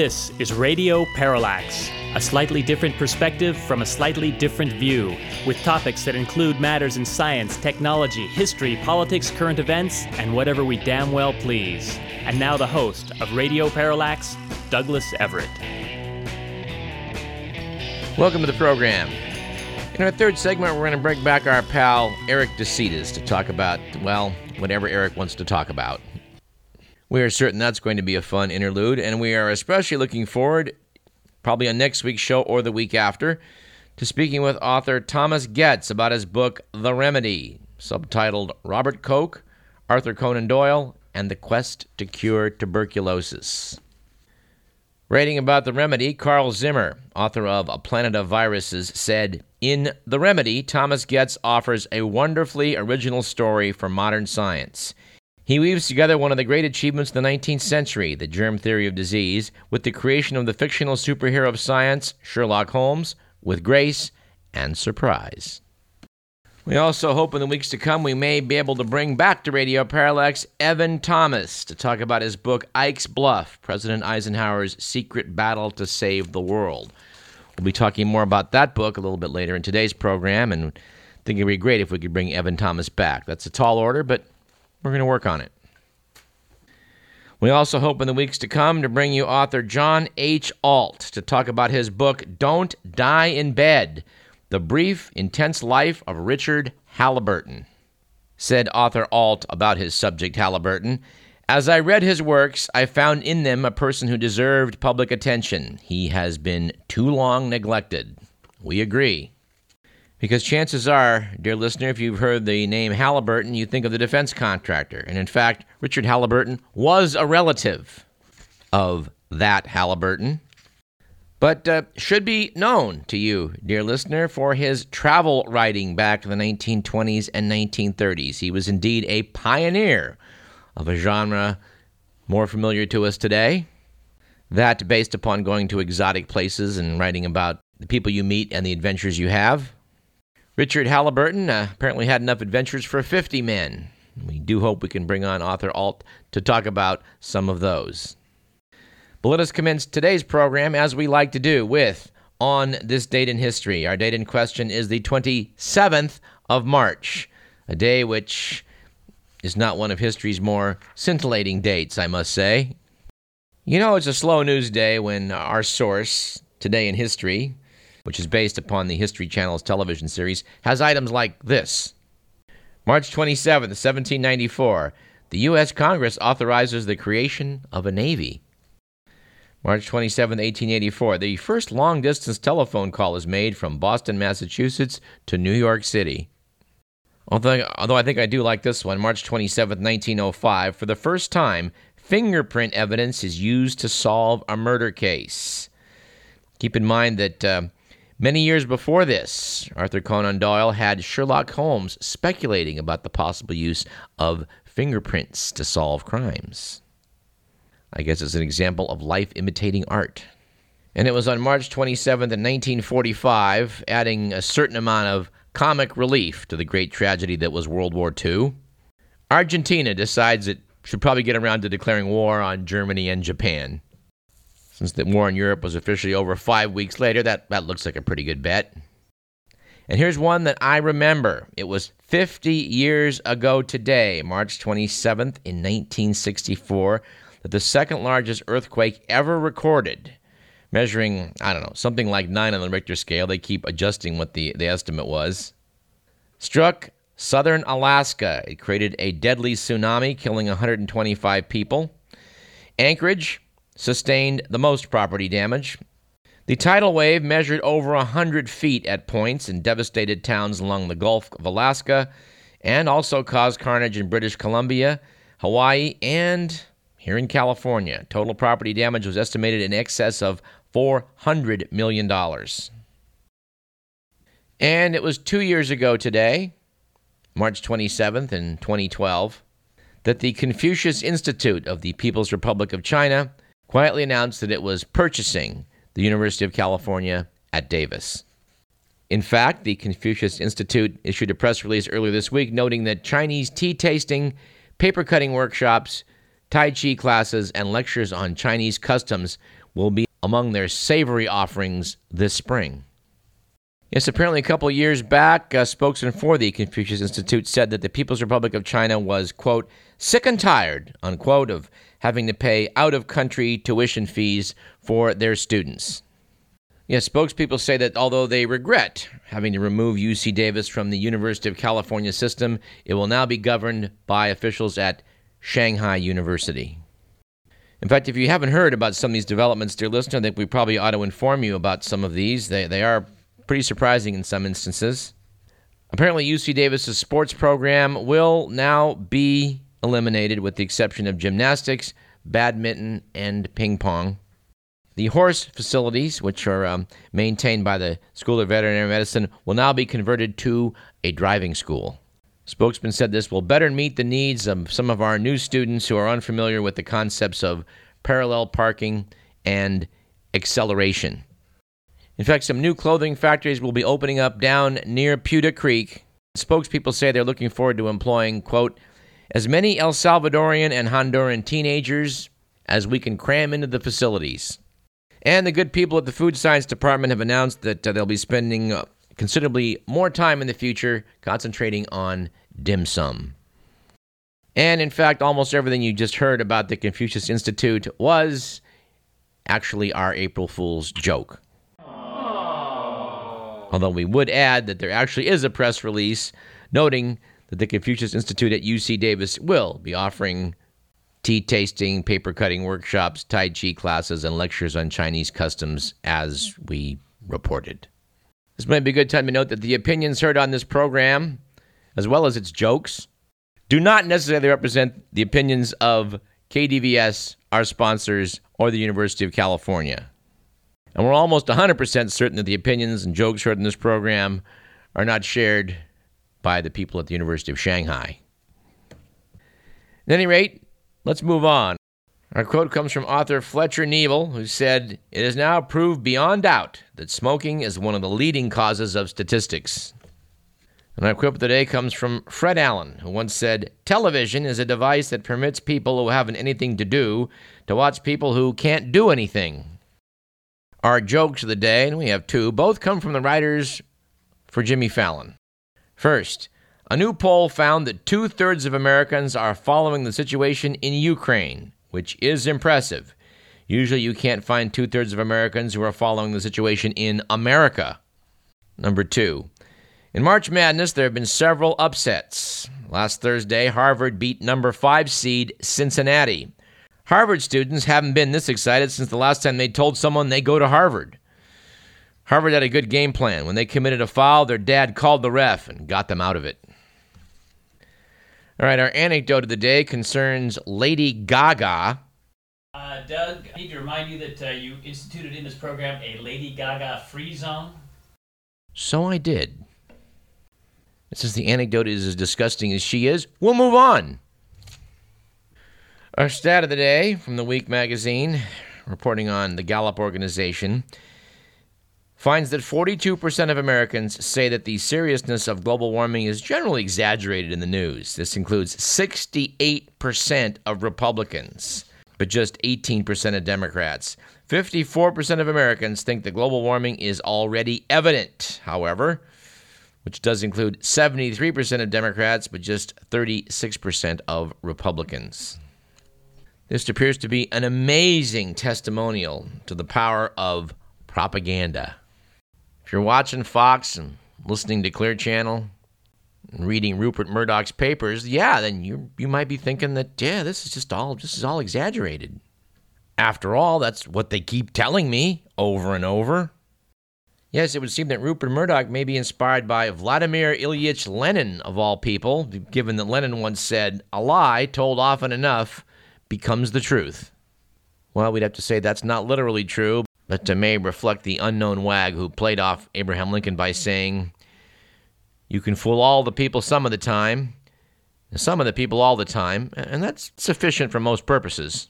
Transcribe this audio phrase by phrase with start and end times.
[0.00, 5.14] This is Radio Parallax, a slightly different perspective from a slightly different view,
[5.46, 10.78] with topics that include matters in science, technology, history, politics, current events, and whatever we
[10.78, 11.98] damn well please.
[12.22, 14.38] And now the host of Radio Parallax,
[14.70, 15.50] Douglas Everett.
[18.16, 19.06] Welcome to the program.
[19.96, 23.50] In our third segment, we're going to bring back our pal Eric DeCitas to talk
[23.50, 26.00] about, well, whatever Eric wants to talk about.
[27.10, 30.26] We are certain that's going to be a fun interlude, and we are especially looking
[30.26, 30.76] forward,
[31.42, 33.40] probably on next week's show or the week after,
[33.96, 39.42] to speaking with author Thomas Goetz about his book, The Remedy, subtitled Robert Koch,
[39.88, 43.80] Arthur Conan Doyle, and the Quest to Cure Tuberculosis.
[45.08, 50.20] Writing about The Remedy, Carl Zimmer, author of A Planet of Viruses, said, In The
[50.20, 54.94] Remedy, Thomas Goetz offers a wonderfully original story for modern science.
[55.50, 58.86] He weaves together one of the great achievements of the 19th century, the germ theory
[58.86, 64.12] of disease, with the creation of the fictional superhero of science, Sherlock Holmes, with grace
[64.54, 65.60] and surprise.
[66.64, 69.42] We also hope in the weeks to come we may be able to bring back
[69.42, 75.34] to Radio Parallax Evan Thomas to talk about his book Ike's Bluff President Eisenhower's Secret
[75.34, 76.92] Battle to Save the World.
[77.58, 80.66] We'll be talking more about that book a little bit later in today's program, and
[80.66, 83.26] I think it'd be great if we could bring Evan Thomas back.
[83.26, 84.22] That's a tall order, but
[84.82, 85.52] we're going to work on it.
[87.40, 90.52] We also hope in the weeks to come to bring you author John H.
[90.62, 94.04] Alt to talk about his book, Don't Die in Bed
[94.50, 97.64] The Brief, Intense Life of Richard Halliburton.
[98.36, 101.00] Said author Alt about his subject, Halliburton
[101.48, 105.78] As I read his works, I found in them a person who deserved public attention.
[105.82, 108.18] He has been too long neglected.
[108.62, 109.32] We agree.
[110.20, 113.98] Because chances are, dear listener, if you've heard the name Halliburton, you think of the
[113.98, 115.02] defense contractor.
[115.06, 118.04] And in fact, Richard Halliburton was a relative
[118.70, 120.40] of that Halliburton.
[121.40, 126.30] But uh, should be known to you, dear listener, for his travel writing back in
[126.30, 128.38] the 1920s and 1930s.
[128.38, 130.18] He was indeed a pioneer
[130.76, 131.58] of a genre
[132.28, 133.66] more familiar to us today.
[134.50, 138.66] That based upon going to exotic places and writing about the people you meet and
[138.66, 139.72] the adventures you have.
[140.60, 143.88] Richard Halliburton uh, apparently had enough adventures for 50 men.
[144.26, 148.18] We do hope we can bring on author Alt to talk about some of those.
[149.22, 152.12] But let us commence today's program as we like to do with
[152.42, 153.86] On This Date in History.
[153.86, 157.30] Our date in question is the 27th of March,
[157.66, 158.62] a day which
[159.42, 162.76] is not one of history's more scintillating dates, I must say.
[163.64, 167.54] You know, it's a slow news day when our source, Today in History,
[168.04, 171.94] which is based upon the History Channel's television series, has items like this
[172.86, 174.92] March 27, 1794,
[175.30, 175.70] the U.S.
[175.70, 178.42] Congress authorizes the creation of a Navy.
[179.62, 185.36] March 27, 1884, the first long distance telephone call is made from Boston, Massachusetts to
[185.36, 186.30] New York City.
[187.28, 191.30] Although, although I think I do like this one, March 27, 1905, for the first
[191.30, 195.68] time, fingerprint evidence is used to solve a murder case.
[196.58, 197.62] Keep in mind that uh,
[198.22, 203.86] Many years before this, Arthur Conan Doyle had Sherlock Holmes speculating about the possible use
[204.18, 206.82] of fingerprints to solve crimes.
[207.94, 210.22] I guess it's an example of life imitating art.
[210.94, 216.58] And it was on March 27th, 1945, adding a certain amount of comic relief to
[216.58, 218.52] the great tragedy that was World War II.
[219.30, 223.80] Argentina decides it should probably get around to declaring war on Germany and Japan.
[224.80, 227.96] Since the war in Europe was officially over five weeks later, that, that looks like
[227.96, 228.72] a pretty good bet.
[229.90, 231.48] And here's one that I remember.
[231.54, 237.02] It was 50 years ago today, March 27th, in 1964,
[237.42, 240.14] that the second largest earthquake ever recorded,
[240.72, 244.32] measuring, I don't know, something like 9 on the Richter scale, they keep adjusting what
[244.32, 245.52] the, the estimate was,
[246.38, 248.42] struck southern Alaska.
[248.48, 251.92] It created a deadly tsunami, killing 125 people.
[252.78, 253.42] Anchorage,
[253.80, 255.78] sustained the most property damage.
[256.44, 261.30] The tidal wave measured over 100 feet at points and devastated towns along the Gulf
[261.38, 262.10] of Alaska
[262.60, 265.00] and also caused carnage in British Columbia,
[265.38, 266.62] Hawaii, and
[266.98, 268.06] here in California.
[268.10, 270.42] Total property damage was estimated in excess of
[270.74, 272.10] $400 million.
[274.60, 276.52] And it was two years ago today,
[277.34, 279.42] March 27th in 2012,
[280.02, 283.30] that the Confucius Institute of the People's Republic of China
[283.70, 285.64] quietly announced that it was purchasing
[285.94, 288.24] the University of California at Davis.
[289.10, 293.48] In fact, the Confucius Institute issued a press release earlier this week noting that Chinese
[293.48, 294.34] tea tasting,
[294.78, 296.02] paper cutting workshops,
[296.50, 299.38] Tai Chi classes, and lectures on Chinese customs
[299.76, 302.82] will be among their savory offerings this spring.
[303.92, 307.88] Yes, apparently a couple years back, a spokesman for the Confucius Institute said that the
[307.88, 312.92] People's Republic of China was, quote, sick and tired, unquote, of having to pay out
[312.92, 316.02] of country tuition fees for their students.
[316.88, 321.48] Yes, spokespeople say that although they regret having to remove UC Davis from the University
[321.48, 325.04] of California system, it will now be governed by officials at
[325.38, 326.78] Shanghai University.
[327.82, 330.36] In fact, if you haven't heard about some of these developments, dear listener, I think
[330.36, 332.48] we probably ought to inform you about some of these.
[332.48, 333.06] They, they are
[333.46, 335.14] pretty surprising in some instances.
[335.92, 341.94] Apparently, UC Davis's sports program will now be eliminated with the exception of gymnastics,
[342.24, 344.18] badminton, and ping pong.
[344.96, 349.72] The horse facilities, which are um, maintained by the School of Veterinary Medicine, will now
[349.72, 350.74] be converted to
[351.04, 352.00] a driving school.
[352.44, 355.96] Spokesman said this will better meet the needs of some of our new students who
[355.96, 357.64] are unfamiliar with the concepts of
[358.02, 359.06] parallel parking
[359.44, 359.86] and
[360.34, 361.24] acceleration.
[362.18, 366.04] In fact, some new clothing factories will be opening up down near Putah Creek.
[366.36, 368.78] Spokespeople say they're looking forward to employing, quote,
[369.32, 372.30] as many El Salvadorian and Honduran teenagers
[372.66, 374.58] as we can cram into the facilities.
[375.22, 378.16] And the good people at the Food Science Department have announced that uh, they'll be
[378.16, 378.84] spending uh,
[379.16, 382.30] considerably more time in the future concentrating on
[382.62, 383.34] dim sum.
[384.56, 388.60] And in fact, almost everything you just heard about the Confucius Institute was
[389.46, 391.40] actually our April Fool's joke.
[393.72, 396.32] Although we would add that there actually is a press release
[396.72, 397.18] noting
[397.50, 400.54] that the Confucius Institute at UC Davis will be offering
[401.22, 406.98] tea tasting, paper cutting workshops, Tai Chi classes, and lectures on Chinese customs as we
[407.28, 407.86] reported.
[408.56, 411.38] This might be a good time to note that the opinions heard on this program,
[411.96, 413.08] as well as its jokes,
[413.68, 416.20] do not necessarily represent the opinions of
[416.50, 420.10] KDVS, our sponsors, or the University of California.
[420.94, 424.42] And we're almost 100% certain that the opinions and jokes heard in this program
[424.96, 425.76] are not shared
[426.42, 428.20] by the people at the University of Shanghai.
[428.90, 430.62] At any rate,
[431.04, 431.76] let's move on.
[432.34, 436.82] Our quote comes from author Fletcher Knebel, who said, It is now proved beyond doubt
[436.94, 439.94] that smoking is one of the leading causes of statistics.
[440.96, 444.60] And our quote of the day comes from Fred Allen, who once said, Television is
[444.60, 447.28] a device that permits people who haven't anything to do
[447.66, 449.64] to watch people who can't do anything.
[450.84, 453.82] Our jokes of the day, and we have two, both come from the writers
[454.48, 455.36] for Jimmy Fallon.
[456.00, 456.48] First,
[456.90, 461.74] a new poll found that two thirds of Americans are following the situation in Ukraine,
[461.90, 463.14] which is impressive.
[463.66, 468.00] Usually, you can't find two thirds of Americans who are following the situation in America.
[468.78, 469.50] Number two,
[470.14, 472.70] in March Madness, there have been several upsets.
[472.88, 476.50] Last Thursday, Harvard beat number five seed Cincinnati.
[477.04, 480.58] Harvard students haven't been this excited since the last time they told someone they go
[480.58, 481.18] to Harvard.
[482.30, 483.44] Harvard had a good game plan.
[483.44, 486.44] When they committed a foul, their dad called the ref and got them out of
[486.44, 486.62] it.
[488.60, 491.98] All right, our anecdote of the day concerns Lady Gaga.
[492.72, 496.22] Uh, Doug, I need to remind you that uh, you instituted in this program a
[496.22, 497.72] Lady Gaga free zone.
[498.74, 499.64] So I did.
[501.12, 504.20] Since the anecdote is as disgusting as she is, we'll move on.
[506.16, 508.40] Our stat of the day from the Week magazine,
[508.86, 510.84] reporting on the Gallup organization,
[512.20, 517.50] finds that 42% of Americans say that the seriousness of global warming is generally exaggerated
[517.50, 518.14] in the news.
[518.14, 521.86] This includes 68% of Republicans,
[522.18, 524.18] but just 18% of Democrats.
[524.50, 529.22] 54% of Americans think that global warming is already evident, however,
[530.02, 535.58] which does include 73% of Democrats, but just 36% of Republicans.
[536.68, 540.74] This appears to be an amazing testimonial to the power of
[541.06, 541.96] propaganda.
[542.90, 545.66] If you're watching Fox and listening to Clear Channel
[546.50, 550.66] and reading Rupert Murdoch's papers, yeah, then you you might be thinking that yeah, this
[550.66, 552.40] is just all this is all exaggerated.
[553.16, 556.50] After all, that's what they keep telling me over and over.
[557.52, 561.78] Yes, it would seem that Rupert Murdoch may be inspired by Vladimir Ilyich Lenin, of
[561.78, 565.84] all people, given that Lenin once said, A lie told often enough
[566.28, 567.30] becomes the truth.
[568.14, 571.82] Well, we'd have to say that's not literally true, but it may reflect the unknown
[571.82, 574.32] wag who played off Abraham Lincoln by saying,
[575.48, 577.54] You can fool all the people some of the time,
[578.36, 581.88] some of the people all the time, and that's sufficient for most purposes.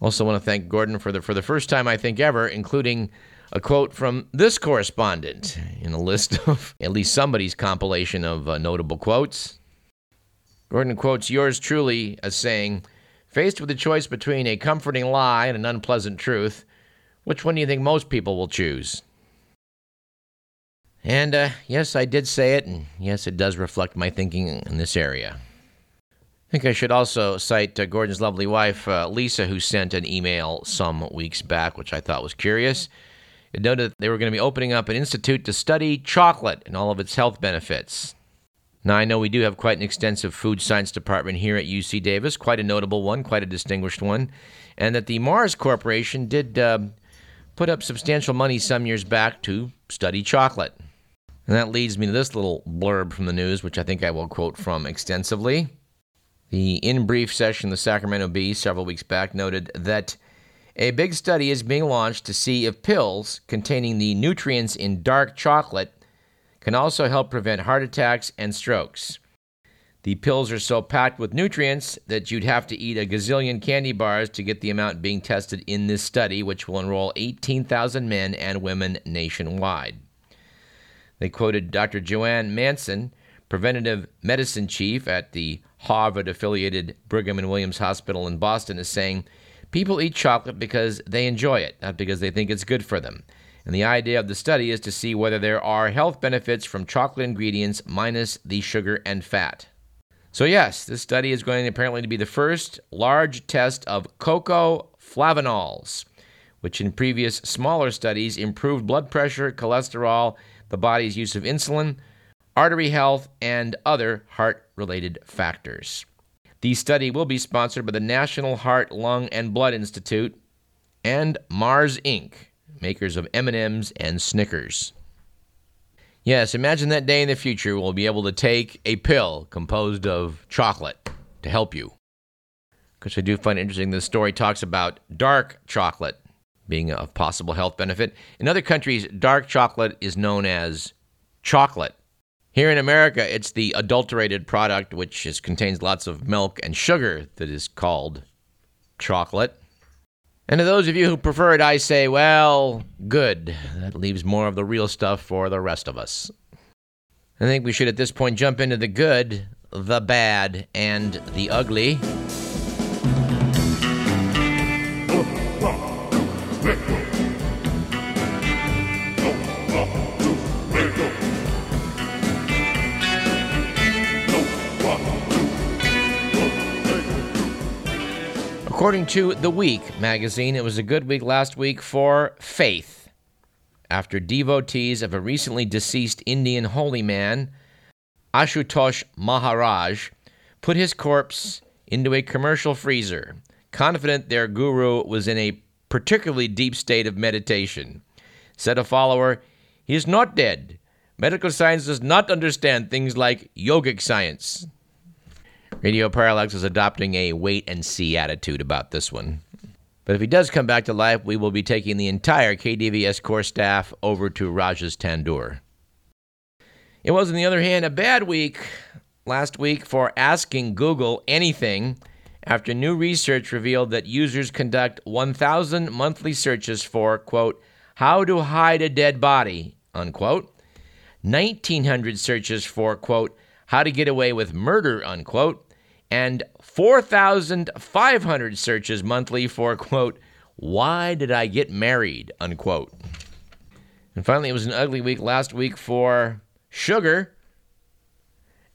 [0.00, 3.10] Also, want to thank Gordon for the for the first time I think ever, including
[3.52, 8.56] a quote from this correspondent in a list of at least somebody's compilation of uh,
[8.56, 9.58] notable quotes.
[10.70, 12.84] Gordon quotes yours truly as saying,
[13.26, 16.64] Faced with the choice between a comforting lie and an unpleasant truth,
[17.28, 19.02] which one do you think most people will choose?
[21.04, 24.78] And uh, yes, I did say it, and yes, it does reflect my thinking in
[24.78, 25.36] this area.
[26.10, 30.06] I think I should also cite uh, Gordon's lovely wife, uh, Lisa, who sent an
[30.06, 32.88] email some weeks back, which I thought was curious.
[33.52, 36.62] It noted that they were going to be opening up an institute to study chocolate
[36.64, 38.14] and all of its health benefits.
[38.84, 42.02] Now, I know we do have quite an extensive food science department here at UC
[42.02, 44.30] Davis, quite a notable one, quite a distinguished one,
[44.78, 46.78] and that the Mars Corporation did uh,
[47.58, 50.72] put up substantial money some years back to study chocolate.
[51.48, 54.12] And that leads me to this little blurb from the news, which I think I
[54.12, 55.66] will quote from extensively.
[56.50, 60.16] The in brief session, the Sacramento Bee, several weeks back, noted that
[60.76, 65.34] a big study is being launched to see if pills containing the nutrients in dark
[65.34, 65.92] chocolate
[66.60, 69.18] can also help prevent heart attacks and strokes.
[70.04, 73.92] The pills are so packed with nutrients that you'd have to eat a gazillion candy
[73.92, 78.34] bars to get the amount being tested in this study, which will enroll 18,000 men
[78.34, 79.98] and women nationwide.
[81.18, 81.98] They quoted Dr.
[81.98, 83.12] Joanne Manson,
[83.48, 89.24] preventative medicine chief at the Harvard affiliated Brigham and Women's Hospital in Boston, as saying
[89.72, 93.24] people eat chocolate because they enjoy it, not because they think it's good for them.
[93.64, 96.86] And the idea of the study is to see whether there are health benefits from
[96.86, 99.66] chocolate ingredients minus the sugar and fat.
[100.30, 104.88] So, yes, this study is going apparently to be the first large test of cocoa
[105.00, 106.04] flavanols,
[106.60, 110.36] which in previous smaller studies improved blood pressure, cholesterol,
[110.68, 111.96] the body's use of insulin,
[112.56, 116.04] artery health, and other heart related factors.
[116.60, 120.36] The study will be sponsored by the National Heart, Lung, and Blood Institute
[121.04, 122.32] and Mars Inc.,
[122.80, 124.92] makers of M&Ms and Snickers.
[126.28, 130.06] Yes, imagine that day in the future we'll be able to take a pill composed
[130.06, 131.08] of chocolate
[131.40, 131.94] to help you.
[133.00, 136.20] Because I do find interesting this story talks about dark chocolate
[136.68, 138.14] being a possible health benefit.
[138.38, 140.92] In other countries, dark chocolate is known as
[141.42, 141.94] chocolate.
[142.52, 147.24] Here in America, it's the adulterated product, which is, contains lots of milk and sugar,
[147.36, 148.22] that is called
[148.98, 149.58] chocolate.
[150.50, 153.54] And to those of you who prefer it, I say, well, good.
[153.76, 156.30] That leaves more of the real stuff for the rest of us.
[157.38, 161.50] I think we should at this point jump into the good, the bad, and the
[161.50, 161.98] ugly.
[178.78, 183.08] According to The Week magazine, it was a good week last week for faith.
[183.90, 187.50] After devotees of a recently deceased Indian holy man,
[188.32, 190.10] Ashutosh Maharaj,
[190.60, 193.34] put his corpse into a commercial freezer,
[193.72, 198.02] confident their guru was in a particularly deep state of meditation.
[198.56, 199.42] Said a follower,
[199.86, 200.78] He is not dead.
[201.18, 204.68] Medical science does not understand things like yogic science.
[205.80, 209.40] Radio Parallax is adopting a wait and see attitude about this one.
[210.04, 213.22] But if he does come back to life, we will be taking the entire KDVS
[213.22, 215.60] core staff over to Raj's Tandoor.
[217.04, 218.58] It was, on the other hand, a bad week
[219.26, 221.98] last week for asking Google anything
[222.44, 227.62] after new research revealed that users conduct 1,000 monthly searches for, quote,
[227.96, 230.50] how to hide a dead body, unquote,
[231.22, 233.36] 1,900 searches for, quote,
[233.68, 235.70] how to get away with murder, unquote,
[236.10, 240.18] and 4,500 searches monthly for, quote,
[240.56, 242.90] why did I get married, unquote.
[244.16, 247.36] And finally, it was an ugly week last week for sugar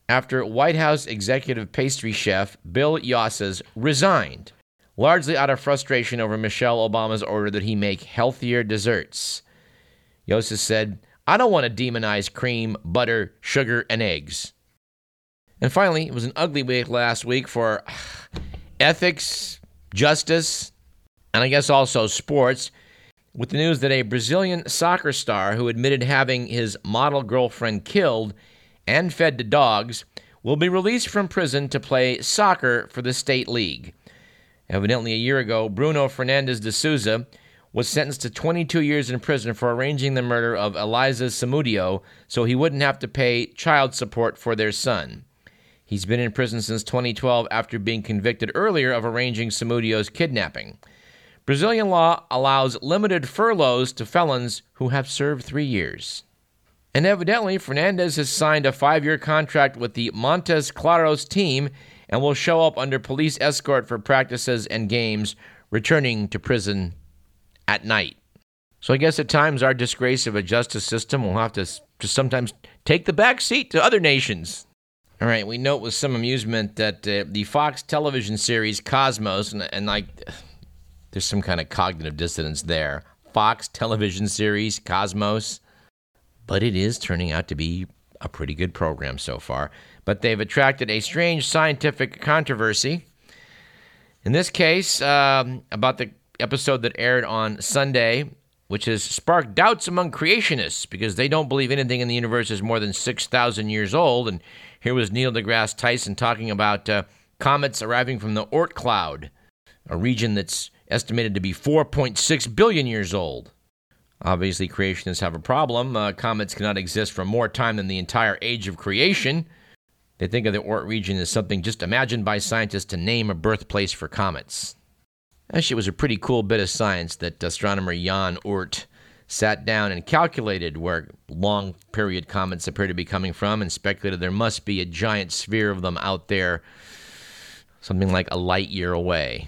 [0.07, 4.51] after White House executive pastry chef Bill Yosses resigned,
[4.95, 9.41] largely out of frustration over Michelle Obama's order that he make healthier desserts.
[10.27, 14.53] Yosses said, I don't want to demonize cream, butter, sugar, and eggs.
[15.61, 17.83] And finally, it was an ugly week last week for
[18.79, 19.59] ethics,
[19.93, 20.71] justice,
[21.33, 22.71] and I guess also sports,
[23.35, 28.33] with the news that a Brazilian soccer star who admitted having his model girlfriend killed
[28.85, 30.05] and fed to dogs
[30.43, 33.93] will be released from prison to play soccer for the state league.
[34.69, 37.25] Evidently, a year ago, Bruno Fernandes de Souza
[37.71, 42.43] was sentenced to 22 years in prison for arranging the murder of Eliza Samudio so
[42.43, 45.25] he wouldn't have to pay child support for their son.
[45.85, 50.77] He's been in prison since 2012 after being convicted earlier of arranging Samudio's kidnapping.
[51.45, 56.23] Brazilian law allows limited furloughs to felons who have served three years.
[56.93, 61.69] And evidently, Fernandes has signed a five year contract with the Montes Claros team
[62.07, 65.35] and will show up under police escort for practices and games,
[65.71, 66.93] returning to prison
[67.67, 68.17] at night.
[68.79, 72.13] So I guess at times our disgrace of a justice system will have to just
[72.13, 72.53] sometimes
[72.85, 74.67] take the back seat to other nations.
[75.23, 79.73] All right, we note with some amusement that uh, the Fox television series Cosmos, and,
[79.73, 80.05] and like,
[81.11, 83.03] there's some kind of cognitive dissonance there.
[83.31, 85.61] Fox television series Cosmos,
[86.45, 87.87] but it is turning out to be
[88.19, 89.71] a pretty good program so far.
[90.03, 93.05] But they've attracted a strange scientific controversy.
[94.25, 96.11] In this case, um, about the
[96.41, 98.29] episode that aired on Sunday
[98.73, 102.63] which has sparked doubts among creationists because they don't believe anything in the universe is
[102.63, 104.27] more than 6,000 years old.
[104.27, 104.41] And
[104.79, 107.03] here was Neil deGrasse Tyson talking about uh,
[107.37, 109.29] comets arriving from the Oort cloud,
[109.87, 113.51] a region that's estimated to be 4.6 billion years old.
[114.23, 115.95] Obviously, creationists have a problem.
[115.95, 119.45] Uh, comets cannot exist for more time than the entire age of creation.
[120.17, 123.35] They think of the Oort region as something just imagined by scientists to name a
[123.35, 124.77] birthplace for comets.
[125.51, 128.85] Actually, it was a pretty cool bit of science that astronomer Jan Oort
[129.27, 134.19] sat down and calculated where long period comets appear to be coming from and speculated
[134.19, 136.61] there must be a giant sphere of them out there,
[137.81, 139.47] something like a light year away.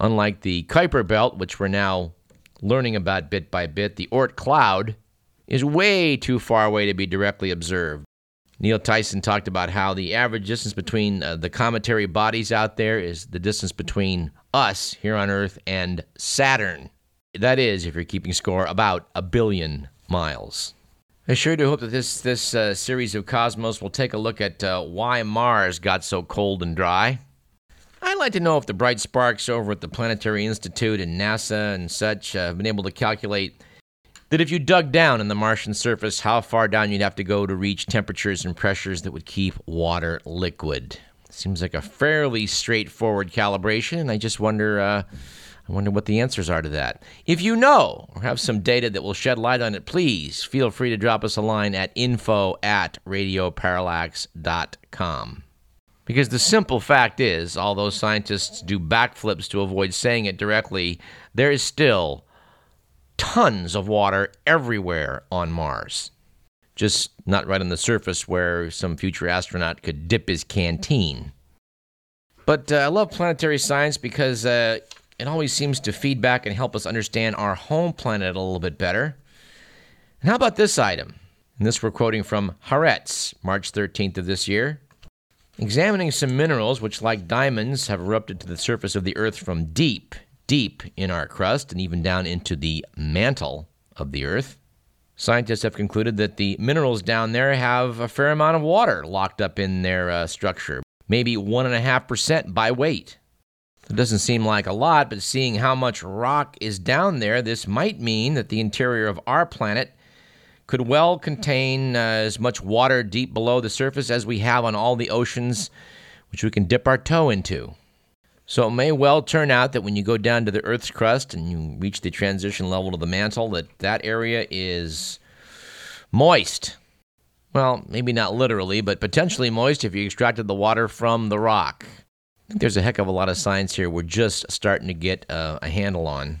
[0.00, 2.12] Unlike the Kuiper Belt, which we're now
[2.62, 4.94] learning about bit by bit, the Oort cloud
[5.46, 8.04] is way too far away to be directly observed.
[8.60, 12.98] Neil Tyson talked about how the average distance between uh, the cometary bodies out there
[12.98, 16.90] is the distance between us here on Earth and Saturn.
[17.38, 20.74] That is, if you're keeping score, about a billion miles.
[21.28, 24.40] I sure do hope that this this uh, series of Cosmos will take a look
[24.40, 27.20] at uh, why Mars got so cold and dry.
[28.00, 31.74] I'd like to know if the bright sparks over at the Planetary Institute and NASA
[31.74, 33.62] and such uh, have been able to calculate
[34.30, 37.24] that if you dug down in the Martian surface, how far down you'd have to
[37.24, 40.98] go to reach temperatures and pressures that would keep water liquid.
[41.38, 45.04] Seems like a fairly straightforward calibration, and I just wonder, uh,
[45.68, 47.04] I wonder what the answers are to that.
[47.26, 50.72] If you know or have some data that will shed light on it, please feel
[50.72, 55.44] free to drop us a line at info at radioparallax.com.
[56.04, 60.98] Because the simple fact is, although scientists do backflips to avoid saying it directly,
[61.36, 62.24] there is still
[63.16, 66.10] tons of water everywhere on Mars.
[66.78, 71.32] Just not right on the surface where some future astronaut could dip his canteen.
[72.46, 74.78] But uh, I love planetary science because uh,
[75.18, 78.60] it always seems to feed back and help us understand our home planet a little
[78.60, 79.16] bit better.
[80.22, 81.16] And how about this item?
[81.58, 84.80] And this we're quoting from Haaretz, March 13th of this year.
[85.58, 89.66] Examining some minerals which, like diamonds, have erupted to the surface of the Earth from
[89.66, 90.14] deep
[90.48, 94.57] deep in our crust and even down into the mantle of the Earth.
[95.20, 99.42] Scientists have concluded that the minerals down there have a fair amount of water locked
[99.42, 103.18] up in their uh, structure, maybe 1.5% by weight.
[103.90, 107.66] It doesn't seem like a lot, but seeing how much rock is down there, this
[107.66, 109.92] might mean that the interior of our planet
[110.68, 114.76] could well contain uh, as much water deep below the surface as we have on
[114.76, 115.68] all the oceans
[116.30, 117.74] which we can dip our toe into.
[118.50, 121.34] So it may well turn out that when you go down to the Earth's crust
[121.34, 125.18] and you reach the transition level to the mantle, that that area is
[126.10, 126.78] moist.
[127.52, 131.84] Well, maybe not literally, but potentially moist if you extracted the water from the rock.
[131.84, 134.94] I think there's a heck of a lot of science here we're just starting to
[134.94, 136.40] get uh, a handle on.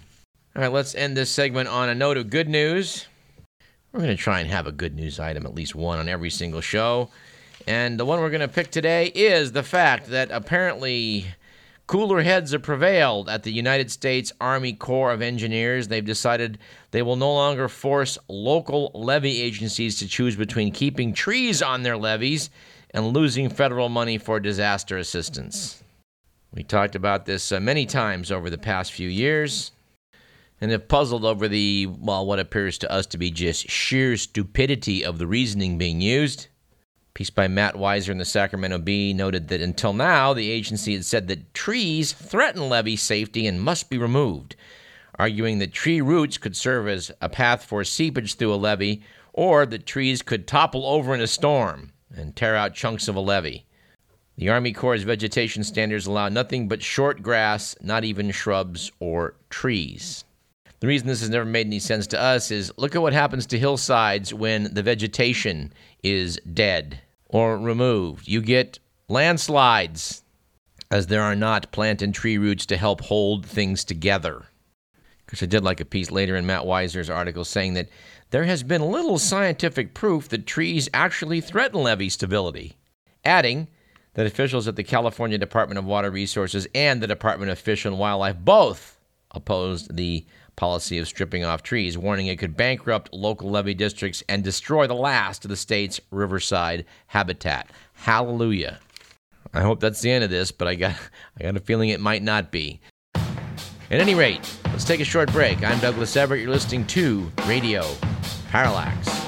[0.56, 3.06] All right, let's end this segment on a note of good news.
[3.92, 6.30] We're going to try and have a good news item, at least one on every
[6.30, 7.10] single show.
[7.66, 11.26] And the one we're going to pick today is the fact that apparently
[11.88, 15.88] Cooler heads have prevailed at the United States Army Corps of Engineers.
[15.88, 16.58] They've decided
[16.90, 21.96] they will no longer force local levee agencies to choose between keeping trees on their
[21.96, 22.50] levees
[22.90, 25.82] and losing federal money for disaster assistance.
[26.52, 29.72] We talked about this uh, many times over the past few years
[30.60, 35.02] and have puzzled over the, well, what appears to us to be just sheer stupidity
[35.02, 36.48] of the reasoning being used
[37.18, 41.04] piece by Matt Weiser in the Sacramento Bee noted that until now, the agency had
[41.04, 44.54] said that trees threaten levee safety and must be removed,
[45.18, 49.02] arguing that tree roots could serve as a path for seepage through a levee,
[49.32, 53.20] or that trees could topple over in a storm and tear out chunks of a
[53.20, 53.66] levee.
[54.36, 60.24] The Army Corps' vegetation standards allow nothing but short grass, not even shrubs or trees.
[60.78, 63.44] The reason this has never made any sense to us is look at what happens
[63.46, 65.72] to hillsides when the vegetation
[66.04, 68.28] is dead or removed.
[68.28, 70.22] You get landslides,
[70.90, 74.46] as there are not plant and tree roots to help hold things together.
[75.24, 77.88] Because I did like a piece later in Matt Weiser's article saying that
[78.30, 82.76] there has been little scientific proof that trees actually threaten levee stability,
[83.24, 83.68] adding
[84.14, 87.98] that officials at the California Department of Water Resources and the Department of Fish and
[87.98, 88.98] Wildlife both
[89.30, 90.24] opposed the
[90.58, 94.94] policy of stripping off trees, warning it could bankrupt local levee districts and destroy the
[94.94, 97.70] last of the state's riverside habitat.
[97.94, 98.80] Hallelujah.
[99.54, 100.96] I hope that's the end of this, but I got
[101.40, 102.80] I got a feeling it might not be.
[103.14, 105.64] At any rate, let's take a short break.
[105.64, 106.42] I'm Douglas Everett.
[106.42, 107.86] You're listening to Radio
[108.50, 109.27] Parallax.